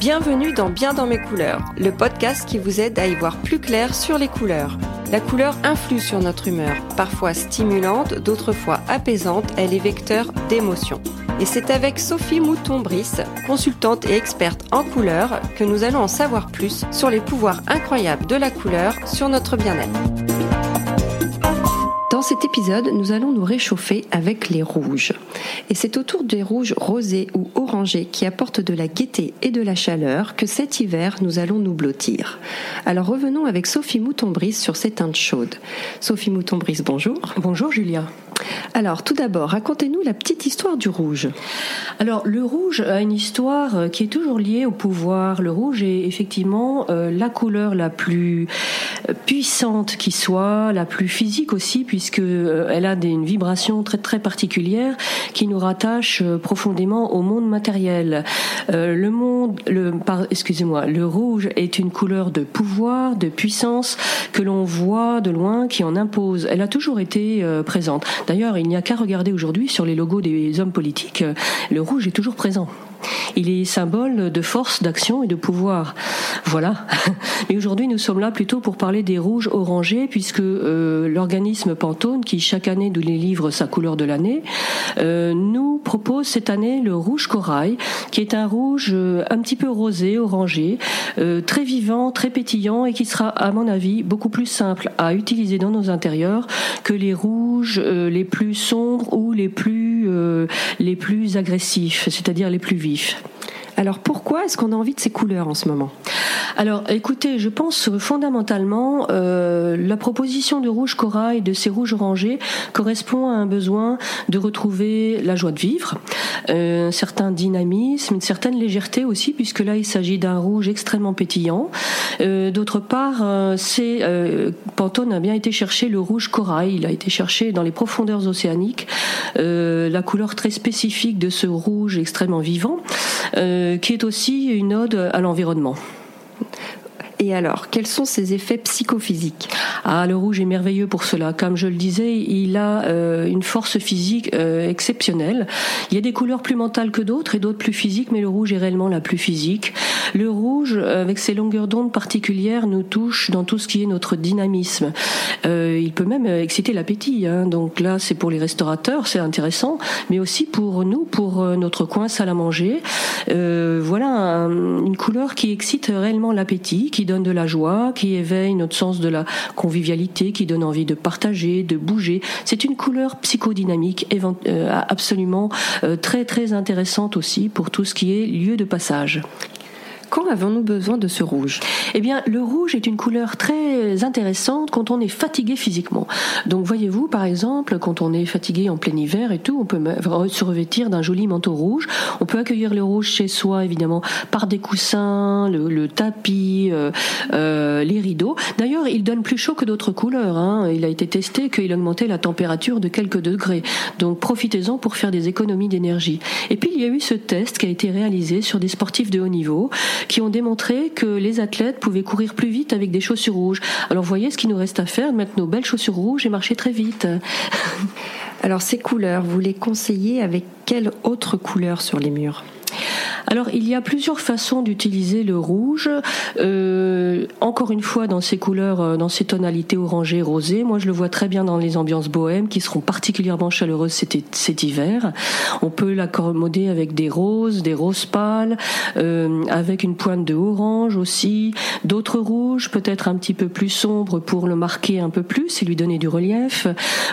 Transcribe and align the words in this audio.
Bienvenue 0.00 0.52
dans 0.52 0.70
Bien 0.70 0.94
dans 0.94 1.08
mes 1.08 1.18
couleurs, 1.18 1.74
le 1.76 1.90
podcast 1.90 2.48
qui 2.48 2.58
vous 2.58 2.80
aide 2.80 3.00
à 3.00 3.08
y 3.08 3.16
voir 3.16 3.36
plus 3.38 3.58
clair 3.58 3.96
sur 3.96 4.16
les 4.16 4.28
couleurs. 4.28 4.78
La 5.10 5.18
couleur 5.18 5.56
influe 5.64 5.98
sur 5.98 6.20
notre 6.20 6.46
humeur, 6.46 6.76
parfois 6.96 7.34
stimulante, 7.34 8.14
d'autres 8.14 8.52
fois 8.52 8.78
apaisante, 8.86 9.52
elle 9.56 9.74
est 9.74 9.80
vecteur 9.80 10.30
d'émotions. 10.48 11.00
Et 11.40 11.46
c'est 11.46 11.72
avec 11.72 11.98
Sophie 11.98 12.38
Mouton-Brice, 12.38 13.22
consultante 13.48 14.06
et 14.06 14.14
experte 14.14 14.66
en 14.70 14.84
couleurs, 14.84 15.40
que 15.56 15.64
nous 15.64 15.82
allons 15.82 16.02
en 16.02 16.08
savoir 16.08 16.46
plus 16.52 16.84
sur 16.92 17.10
les 17.10 17.20
pouvoirs 17.20 17.62
incroyables 17.66 18.26
de 18.26 18.36
la 18.36 18.52
couleur 18.52 18.94
sur 19.04 19.28
notre 19.28 19.56
bien-être. 19.56 20.37
Dans 22.28 22.34
cet 22.34 22.44
épisode, 22.44 22.90
nous 22.92 23.12
allons 23.12 23.32
nous 23.32 23.42
réchauffer 23.42 24.04
avec 24.10 24.50
les 24.50 24.62
rouges. 24.62 25.14
Et 25.70 25.74
c'est 25.74 25.96
autour 25.96 26.24
des 26.24 26.42
rouges 26.42 26.74
rosés 26.76 27.26
ou 27.32 27.48
orangés 27.54 28.04
qui 28.04 28.26
apportent 28.26 28.60
de 28.60 28.74
la 28.74 28.86
gaieté 28.86 29.32
et 29.40 29.50
de 29.50 29.62
la 29.62 29.74
chaleur 29.74 30.36
que 30.36 30.44
cet 30.44 30.78
hiver 30.78 31.16
nous 31.22 31.38
allons 31.38 31.58
nous 31.58 31.72
blottir. 31.72 32.38
Alors 32.84 33.06
revenons 33.06 33.46
avec 33.46 33.66
Sophie 33.66 33.98
Mouton-Brice 34.00 34.60
sur 34.60 34.76
ces 34.76 34.90
teintes 34.90 35.16
chaudes. 35.16 35.54
Sophie 36.00 36.30
Mouton-Brice, 36.30 36.82
bonjour. 36.84 37.18
Bonjour 37.38 37.72
Julia. 37.72 38.04
Alors 38.74 39.02
tout 39.02 39.14
d'abord, 39.14 39.50
racontez-nous 39.50 40.02
la 40.02 40.14
petite 40.14 40.46
histoire 40.46 40.76
du 40.76 40.88
rouge. 40.88 41.28
Alors 41.98 42.22
le 42.24 42.44
rouge 42.44 42.80
a 42.80 43.00
une 43.00 43.12
histoire 43.12 43.76
euh, 43.76 43.88
qui 43.88 44.04
est 44.04 44.08
toujours 44.08 44.38
liée 44.38 44.66
au 44.66 44.70
pouvoir. 44.70 45.42
Le 45.42 45.50
rouge 45.50 45.82
est 45.82 46.02
effectivement 46.02 46.86
euh, 46.90 47.10
la 47.10 47.28
couleur 47.28 47.74
la 47.74 47.90
plus 47.90 48.46
puissante 49.26 49.96
qui 49.96 50.10
soit, 50.10 50.72
la 50.72 50.84
plus 50.84 51.08
physique 51.08 51.52
aussi, 51.52 51.84
puisque 51.84 52.20
elle 52.20 52.86
a 52.86 52.94
une 52.94 53.24
vibration 53.24 53.82
très 53.82 53.98
très 53.98 54.18
particulière 54.18 54.96
qui 55.32 55.46
nous 55.46 55.58
rattache 55.58 56.22
profondément 56.42 57.14
au 57.14 57.22
monde 57.22 57.48
matériel. 57.48 58.24
le 58.68 59.08
monde, 59.10 59.60
le, 59.66 59.94
excusez-moi, 60.30 60.86
le 60.86 61.06
rouge 61.06 61.48
est 61.56 61.78
une 61.78 61.90
couleur 61.90 62.30
de 62.30 62.42
pouvoir, 62.42 63.16
de 63.16 63.28
puissance 63.28 63.96
que 64.32 64.42
l'on 64.42 64.64
voit 64.64 65.20
de 65.20 65.30
loin, 65.30 65.68
qui 65.68 65.84
en 65.84 65.96
impose. 65.96 66.46
Elle 66.50 66.62
a 66.62 66.68
toujours 66.68 67.00
été 67.00 67.44
présente. 67.64 68.04
D'ailleurs, 68.26 68.58
il 68.58 68.68
n'y 68.68 68.76
a 68.76 68.82
qu'à 68.82 68.96
regarder 68.96 69.32
aujourd'hui 69.32 69.68
sur 69.68 69.84
les 69.84 69.94
logos 69.94 70.20
des 70.20 70.60
hommes 70.60 70.72
politiques, 70.72 71.24
le 71.70 71.80
rouge 71.80 72.06
est 72.06 72.12
toujours 72.12 72.34
présent. 72.34 72.68
Il 73.36 73.48
est 73.48 73.64
symbole 73.64 74.32
de 74.32 74.42
force, 74.42 74.82
d'action 74.82 75.22
et 75.22 75.26
de 75.26 75.34
pouvoir. 75.34 75.94
Voilà. 76.48 76.86
Mais 77.50 77.58
aujourd'hui, 77.58 77.88
nous 77.88 77.98
sommes 77.98 78.20
là 78.20 78.30
plutôt 78.30 78.60
pour 78.60 78.78
parler 78.78 79.02
des 79.02 79.18
rouges 79.18 79.50
orangés, 79.52 80.06
puisque 80.08 80.40
euh, 80.40 81.06
l'organisme 81.06 81.74
Pantone, 81.74 82.24
qui 82.24 82.40
chaque 82.40 82.68
année 82.68 82.88
nous 82.88 83.02
livre 83.02 83.50
sa 83.50 83.66
couleur 83.66 83.98
de 83.98 84.06
l'année, 84.06 84.42
euh, 84.96 85.34
nous 85.34 85.76
propose 85.76 86.26
cette 86.26 86.48
année 86.48 86.80
le 86.80 86.96
rouge 86.96 87.26
corail, 87.26 87.76
qui 88.12 88.22
est 88.22 88.32
un 88.32 88.46
rouge 88.46 88.92
euh, 88.94 89.24
un 89.28 89.38
petit 89.38 89.56
peu 89.56 89.68
rosé, 89.68 90.18
orangé, 90.18 90.78
très 91.46 91.64
vivant, 91.64 92.12
très 92.12 92.30
pétillant 92.30 92.86
et 92.86 92.94
qui 92.94 93.04
sera, 93.04 93.28
à 93.28 93.50
mon 93.50 93.68
avis, 93.68 94.02
beaucoup 94.02 94.30
plus 94.30 94.46
simple 94.46 94.90
à 94.96 95.14
utiliser 95.14 95.58
dans 95.58 95.70
nos 95.70 95.90
intérieurs 95.90 96.46
que 96.82 96.94
les 96.94 97.12
rouges 97.12 97.78
les 97.80 98.24
plus 98.24 98.54
sombres 98.54 99.12
ou 99.12 99.32
les 99.32 99.48
plus 99.48 100.08
les 100.78 100.96
plus 100.96 101.36
agressifs, 101.36 102.08
c'est-à-dire 102.08 102.50
les 102.50 102.60
plus 102.60 102.76
vifs. 102.76 103.20
Alors 103.76 104.00
pourquoi 104.00 104.44
est-ce 104.44 104.56
qu'on 104.56 104.72
a 104.72 104.74
envie 104.76 104.94
de 104.94 105.00
ces 105.00 105.10
couleurs 105.10 105.46
en 105.46 105.54
ce 105.54 105.68
moment? 105.68 105.90
Alors 106.58 106.82
écoutez, 106.88 107.38
je 107.38 107.48
pense 107.48 107.88
fondamentalement 107.98 109.06
euh, 109.10 109.76
la 109.78 109.96
proposition 109.96 110.60
de 110.60 110.68
rouge 110.68 110.96
corail, 110.96 111.40
de 111.40 111.52
ces 111.52 111.70
rouges 111.70 111.92
orangés, 111.92 112.40
correspond 112.72 113.28
à 113.28 113.34
un 113.34 113.46
besoin 113.46 113.96
de 114.28 114.38
retrouver 114.38 115.22
la 115.22 115.36
joie 115.36 115.52
de 115.52 115.58
vivre, 115.60 115.98
euh, 116.50 116.88
un 116.88 116.90
certain 116.90 117.30
dynamisme, 117.30 118.16
une 118.16 118.20
certaine 118.20 118.58
légèreté 118.58 119.04
aussi, 119.04 119.32
puisque 119.32 119.60
là 119.60 119.76
il 119.76 119.84
s'agit 119.84 120.18
d'un 120.18 120.38
rouge 120.38 120.68
extrêmement 120.68 121.12
pétillant. 121.12 121.70
Euh, 122.20 122.50
d'autre 122.50 122.80
part, 122.80 123.22
c'est 123.56 124.00
Pantone 124.74 125.12
a 125.12 125.20
bien 125.20 125.34
été 125.34 125.52
chercher 125.52 125.88
le 125.88 126.00
rouge 126.00 126.26
corail, 126.26 126.74
il 126.74 126.86
a 126.86 126.90
été 126.90 127.08
cherché 127.08 127.52
dans 127.52 127.62
les 127.62 127.70
profondeurs 127.70 128.26
océaniques 128.26 128.88
la 129.36 130.02
couleur 130.02 130.34
très 130.34 130.50
spécifique 130.50 131.20
de 131.20 131.30
ce 131.30 131.46
rouge 131.46 131.98
extrêmement 131.98 132.40
vivant. 132.40 132.80
Euh, 133.36 133.76
qui 133.76 133.92
est 133.92 134.04
aussi 134.04 134.46
une 134.46 134.74
ode 134.74 135.10
à 135.12 135.20
l'environnement. 135.20 135.74
Et 137.20 137.34
alors, 137.34 137.68
quels 137.70 137.86
sont 137.86 138.04
ses 138.04 138.32
effets 138.32 138.58
psychophysiques 138.58 139.48
Ah, 139.84 140.06
le 140.06 140.16
rouge 140.16 140.38
est 140.38 140.44
merveilleux 140.44 140.86
pour 140.86 141.02
cela. 141.02 141.32
Comme 141.32 141.56
je 141.56 141.66
le 141.66 141.74
disais, 141.74 142.16
il 142.16 142.56
a 142.56 142.84
euh, 142.84 143.26
une 143.26 143.42
force 143.42 143.78
physique 143.78 144.30
euh, 144.34 144.68
exceptionnelle. 144.68 145.48
Il 145.90 145.96
y 145.96 145.98
a 145.98 146.00
des 146.00 146.12
couleurs 146.12 146.42
plus 146.42 146.54
mentales 146.54 146.92
que 146.92 147.02
d'autres 147.02 147.34
et 147.34 147.40
d'autres 147.40 147.58
plus 147.58 147.72
physiques, 147.72 148.12
mais 148.12 148.20
le 148.20 148.28
rouge 148.28 148.52
est 148.52 148.58
réellement 148.58 148.88
la 148.88 149.00
plus 149.00 149.18
physique. 149.18 149.74
Le 150.14 150.30
rouge, 150.30 150.76
avec 150.76 151.18
ses 151.18 151.34
longueurs 151.34 151.68
d'onde 151.68 151.92
particulières, 151.92 152.66
nous 152.66 152.82
touche 152.82 153.30
dans 153.30 153.44
tout 153.44 153.58
ce 153.58 153.68
qui 153.68 153.82
est 153.82 153.86
notre 153.86 154.16
dynamisme. 154.16 154.92
Euh, 155.46 155.78
il 155.80 155.92
peut 155.92 156.04
même 156.04 156.26
exciter 156.26 156.72
l'appétit. 156.72 157.26
Hein. 157.26 157.46
Donc 157.46 157.80
là, 157.80 157.98
c'est 157.98 158.14
pour 158.14 158.30
les 158.30 158.38
restaurateurs, 158.38 159.06
c'est 159.06 159.18
intéressant, 159.18 159.78
mais 160.10 160.18
aussi 160.18 160.44
pour 160.44 160.84
nous, 160.84 161.04
pour 161.04 161.44
notre 161.56 161.84
coin 161.84 162.08
salle 162.08 162.28
à 162.28 162.34
manger. 162.34 162.82
voilà 163.28 164.48
une 164.48 164.96
couleur 164.96 165.34
qui 165.34 165.52
excite 165.52 165.92
réellement 165.94 166.32
l'appétit, 166.32 166.90
qui 166.90 167.04
donne 167.04 167.22
de 167.22 167.30
la 167.30 167.46
joie, 167.46 167.92
qui 167.94 168.14
éveille 168.14 168.54
notre 168.54 168.76
sens 168.76 169.00
de 169.00 169.08
la 169.08 169.24
convivialité, 169.56 170.32
qui 170.32 170.46
donne 170.46 170.64
envie 170.64 170.84
de 170.84 170.94
partager, 170.94 171.62
de 171.62 171.76
bouger. 171.76 172.20
C'est 172.44 172.64
une 172.64 172.76
couleur 172.76 173.16
psychodynamique 173.16 174.06
euh, 174.46 174.80
absolument 174.88 175.48
euh, 175.84 175.96
très 175.96 176.24
très 176.24 176.52
intéressante 176.52 177.16
aussi 177.16 177.48
pour 177.48 177.70
tout 177.70 177.84
ce 177.84 177.94
qui 177.94 178.12
est 178.12 178.26
lieu 178.26 178.56
de 178.56 178.64
passage. 178.64 179.22
Quand 180.18 180.28
avons-nous 180.32 180.64
besoin 180.64 180.98
de 180.98 181.06
ce 181.06 181.22
rouge? 181.22 181.60
Eh 181.94 182.00
bien, 182.00 182.22
le 182.26 182.42
rouge 182.42 182.74
est 182.74 182.88
une 182.88 182.96
couleur 182.96 183.36
très 183.36 184.02
intéressante 184.02 184.72
quand 184.72 184.90
on 184.90 185.00
est 185.00 185.06
fatigué 185.06 185.54
physiquement. 185.54 186.08
Donc, 186.44 186.66
voyez-vous, 186.66 187.06
par 187.06 187.22
exemple, 187.22 187.78
quand 187.78 188.02
on 188.02 188.12
est 188.12 188.26
fatigué 188.26 188.68
en 188.68 188.76
plein 188.76 188.96
hiver 188.96 189.30
et 189.30 189.38
tout, 189.38 189.60
on 189.60 189.64
peut 189.64 189.78
se 190.28 190.42
revêtir 190.42 190.90
d'un 190.90 191.02
joli 191.02 191.28
manteau 191.28 191.54
rouge. 191.54 191.86
On 192.20 192.26
peut 192.26 192.38
accueillir 192.38 192.74
le 192.74 192.82
rouge 192.82 193.06
chez 193.06 193.28
soi, 193.28 193.64
évidemment, 193.64 194.02
par 194.32 194.48
des 194.48 194.58
coussins, 194.58 195.48
le, 195.50 195.86
tapis, 195.86 196.70
euh, 196.72 196.90
euh, 197.32 197.84
les 197.84 198.00
rideaux. 198.00 198.34
D'ailleurs, 198.58 198.88
il 198.88 199.04
donne 199.04 199.22
plus 199.22 199.38
chaud 199.38 199.54
que 199.54 199.64
d'autres 199.64 199.92
couleurs. 199.92 200.36
Hein. 200.36 200.68
Il 200.68 200.84
a 200.84 200.88
été 200.88 201.06
testé 201.06 201.48
qu'il 201.48 201.72
augmentait 201.72 202.08
la 202.08 202.18
température 202.18 202.80
de 202.80 202.88
quelques 202.88 203.20
degrés. 203.20 203.62
Donc, 204.00 204.18
profitez-en 204.18 204.78
pour 204.78 204.96
faire 204.96 205.12
des 205.12 205.28
économies 205.28 205.68
d'énergie. 205.68 206.18
Et 206.50 206.56
puis, 206.56 206.70
il 206.74 206.80
y 206.80 206.84
a 206.84 206.88
eu 206.88 206.98
ce 206.98 207.14
test 207.14 207.58
qui 207.58 207.66
a 207.66 207.68
été 207.68 207.92
réalisé 207.92 208.42
sur 208.42 208.58
des 208.58 208.66
sportifs 208.66 209.10
de 209.10 209.20
haut 209.20 209.28
niveau 209.28 209.70
qui 210.08 210.20
ont 210.20 210.30
démontré 210.30 210.90
que 210.90 211.06
les 211.06 211.40
athlètes 211.40 211.78
pouvaient 211.80 212.02
courir 212.02 212.34
plus 212.34 212.48
vite 212.48 212.72
avec 212.72 212.90
des 212.90 213.00
chaussures 213.00 213.34
rouges. 213.34 213.60
Alors 213.90 214.04
voyez, 214.04 214.30
ce 214.30 214.36
qu'il 214.36 214.50
nous 214.50 214.56
reste 214.56 214.80
à 214.80 214.86
faire, 214.86 215.12
mettre 215.12 215.32
nos 215.36 215.46
belles 215.46 215.64
chaussures 215.64 215.94
rouges 215.94 216.26
et 216.26 216.28
marcher 216.28 216.56
très 216.56 216.72
vite. 216.72 217.06
Alors 218.42 218.62
ces 218.62 218.78
couleurs, 218.78 219.22
vous 219.22 219.40
les 219.40 219.54
conseillez 219.54 220.22
avec 220.22 220.44
quelle 220.64 220.92
autre 221.04 221.36
couleur 221.36 221.82
sur 221.82 221.98
les 221.98 222.10
murs? 222.10 222.44
Alors 223.30 223.50
il 223.52 223.68
y 223.68 223.74
a 223.74 223.80
plusieurs 223.80 224.20
façons 224.20 224.62
d'utiliser 224.62 225.22
le 225.22 225.38
rouge. 225.38 225.90
Euh, 226.38 227.26
encore 227.40 227.70
une 227.70 227.82
fois 227.82 228.06
dans 228.06 228.20
ces 228.20 228.38
couleurs, 228.38 228.80
euh, 228.80 228.96
dans 228.96 229.08
ces 229.08 229.24
tonalités 229.24 229.76
orangées, 229.76 230.22
rosées. 230.22 230.64
Moi 230.64 230.78
je 230.78 230.86
le 230.86 230.92
vois 230.92 231.08
très 231.08 231.28
bien 231.28 231.44
dans 231.44 231.58
les 231.58 231.76
ambiances 231.76 232.08
bohèmes 232.08 232.48
qui 232.48 232.60
seront 232.60 232.80
particulièrement 232.80 233.50
chaleureuses 233.50 233.92
cet, 233.92 234.62
hiver. 234.62 235.12
On 235.62 235.70
peut 235.70 235.92
l'accommoder 235.92 236.68
avec 236.68 236.94
des 236.94 237.08
roses, 237.08 237.62
des 237.62 237.74
roses 237.74 238.06
pâles, 238.06 238.56
euh, 238.96 239.44
avec 239.48 239.82
une 239.82 239.94
pointe 239.94 240.24
de 240.24 240.34
orange 240.34 240.96
aussi, 240.96 241.54
d'autres 241.84 242.18
rouges, 242.18 242.70
peut-être 242.70 243.08
un 243.08 243.16
petit 243.16 243.34
peu 243.34 243.48
plus 243.48 243.68
sombres 243.68 244.18
pour 244.20 244.48
le 244.48 244.56
marquer 244.56 245.00
un 245.00 245.10
peu 245.10 245.22
plus 245.22 245.62
et 245.62 245.64
lui 245.64 245.76
donner 245.76 245.98
du 245.98 246.08
relief. 246.08 246.66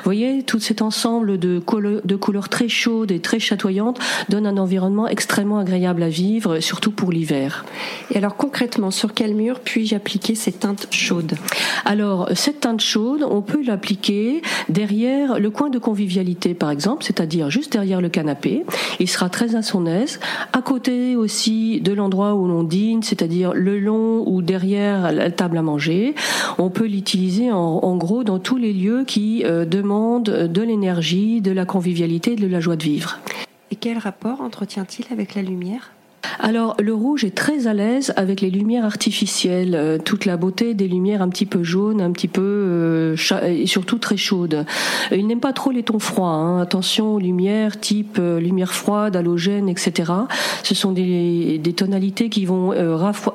Voyez, 0.04 0.44
tout 0.44 0.60
cet 0.60 0.82
ensemble 0.82 1.38
de 1.38 1.60
couleurs 1.60 2.50
très 2.50 2.70
chaudes 2.70 3.12
et 3.12 3.20
très 3.20 3.40
chatoyantes 3.40 4.00
donne 4.30 4.48
un 4.48 4.58
environnement 4.58 5.08
extrêmement 5.08 5.60
agréable 5.60 5.75
à 6.04 6.10
vivre, 6.10 6.60
surtout 6.60 6.92
pour 6.92 7.12
l'hiver. 7.12 7.66
Et 8.12 8.18
alors 8.18 8.38
concrètement, 8.38 8.92
sur 8.92 9.14
quel 9.14 9.36
mur 9.36 9.60
puis-je 9.60 9.96
appliquer 9.96 10.36
ces 10.36 10.52
teintes 10.52 10.88
chaudes? 10.92 11.36
Alors 11.84 12.30
cette 12.34 12.62
teinte 12.62 12.82
chaude, 12.82 13.26
on 13.30 13.42
peut 13.42 13.64
l'appliquer 13.64 14.42
derrière 14.70 15.40
le 15.40 15.50
coin 15.50 15.70
de 15.70 15.80
convivialité, 15.80 16.54
par 16.54 16.72
exemple, 16.72 17.04
c'est-à-dire 17.04 17.50
juste 17.50 17.74
derrière 17.74 18.02
le 18.02 18.10
canapé. 18.10 18.66
Il 19.00 19.10
sera 19.10 19.30
très 19.30 19.56
à 19.56 19.62
son 19.62 19.86
aise. 19.86 20.20
À 20.54 20.62
côté 20.62 21.16
aussi 21.16 21.82
de 21.82 21.94
l'endroit 21.94 22.36
où 22.36 22.48
l'on 22.48 22.64
dîne, 22.64 23.04
c'est-à-dire 23.04 23.54
le 23.54 23.80
long 23.80 24.24
ou 24.28 24.42
derrière 24.42 25.12
la 25.12 25.32
table 25.32 25.58
à 25.58 25.62
manger. 25.62 26.16
On 26.58 26.70
peut 26.70 26.86
l'utiliser 26.86 27.52
en, 27.52 27.96
gros 27.98 28.24
dans 28.24 28.40
tous 28.40 28.58
les 28.58 28.74
lieux 28.74 29.04
qui 29.06 29.44
euh, 29.46 29.66
demandent 29.66 30.24
de 30.24 30.62
l'énergie, 30.62 31.42
de 31.42 31.52
la 31.52 31.66
convivialité, 31.66 32.36
de 32.36 32.48
la 32.48 32.60
joie 32.60 32.76
de 32.76 32.84
vivre. 32.84 33.20
Et 33.72 33.76
quel 33.76 33.98
rapport 33.98 34.42
entretient-il 34.42 35.12
avec 35.12 35.34
la 35.36 35.42
lumière? 35.42 35.95
Alors 36.40 36.76
le 36.80 36.94
rouge 36.94 37.24
est 37.24 37.36
très 37.36 37.68
à 37.68 37.74
l'aise 37.74 38.14
avec 38.16 38.42
les 38.42 38.50
lumières 38.50 38.86
artificielles, 38.86 39.76
euh, 39.76 39.98
toute 39.98 40.26
la 40.26 40.38
beauté 40.38 40.74
des 40.74 40.88
lumières 40.88 41.22
un 41.22 41.30
petit 41.30 41.46
peu 41.46 41.64
jaunes, 41.64 42.02
un 42.02 42.12
petit 42.12 42.28
peu 42.28 42.42
euh, 42.42 43.16
et 43.48 43.66
surtout 43.66 43.98
très 43.98 44.18
chaudes. 44.18 44.66
Euh, 45.12 45.16
il 45.16 45.28
n'aime 45.28 45.40
pas 45.40 45.54
trop 45.54 45.72
les 45.72 45.84
tons 45.84 46.00
froids. 46.00 46.30
Hein. 46.30 46.62
Attention 46.62 47.16
aux 47.16 47.20
lumières 47.20 47.80
type 47.80 48.18
lumière 48.18 48.74
froide, 48.74 49.16
halogène, 49.16 49.70
etc. 49.70 50.12
Ce 50.64 50.76
sont 50.76 50.92
des, 50.92 51.62
tonalités 51.76 52.30
qui 52.30 52.46
vont 52.46 52.74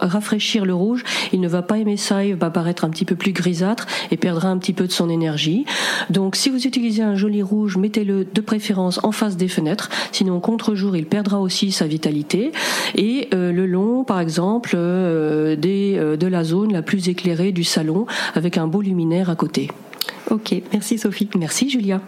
rafraîchir 0.01 0.65
le 0.65 0.75
rouge. 0.75 1.05
Il 1.33 1.41
ne 1.41 1.49
va 1.49 1.63
pas 1.63 1.79
aimer 1.79 1.97
ça, 1.97 2.25
il 2.25 2.35
va 2.35 2.51
paraître 2.51 2.85
un 2.85 2.91
petit 2.91 3.05
peu 3.05 3.15
plus 3.15 3.33
grisâtre 3.33 3.87
et 4.11 4.17
perdra 4.17 4.49
un 4.49 4.59
petit 4.59 4.73
peu 4.73 4.87
de 4.87 4.93
son 4.93 5.11
énergie. 5.11 5.65
Donc 6.09 6.37
si 6.37 6.49
vous 6.49 6.67
utilisez 6.67 7.03
un 7.03 7.17
joli 7.17 7.43
rouge, 7.43 7.77
mettez-le 7.77 8.25
de 8.25 8.41
préférence 8.41 9.01
en 9.03 9.13
face 9.13 9.37
des 9.37 9.49
fenêtres. 9.49 9.91
Sinon 10.13 10.41
contre-jour, 10.41 10.97
il 10.97 11.07
perdra 11.07 11.41
aussi 11.41 11.71
sa 11.71 11.87
vitalité 11.87 12.53
et 12.97 13.29
euh, 13.35 13.53
le 13.53 13.67
long, 13.67 14.05
par 14.05 14.21
exemple, 14.21 14.73
euh, 14.75 15.57
des, 15.57 15.97
euh, 15.99 16.17
de 16.17 16.27
la 16.27 16.45
zone 16.45 16.73
la 16.73 16.83
plus 16.83 17.09
éclairée 17.09 17.53
du 17.53 17.65
salon 17.65 18.07
avec 18.35 18.59
un 18.59 18.67
beau 18.67 18.83
luminaire 18.83 19.31
à 19.31 19.37
côté. 19.37 19.71
Ok, 20.31 20.55
merci 20.73 20.99
Sophie. 20.99 21.29
Merci 21.37 21.71
Julia. 21.71 22.01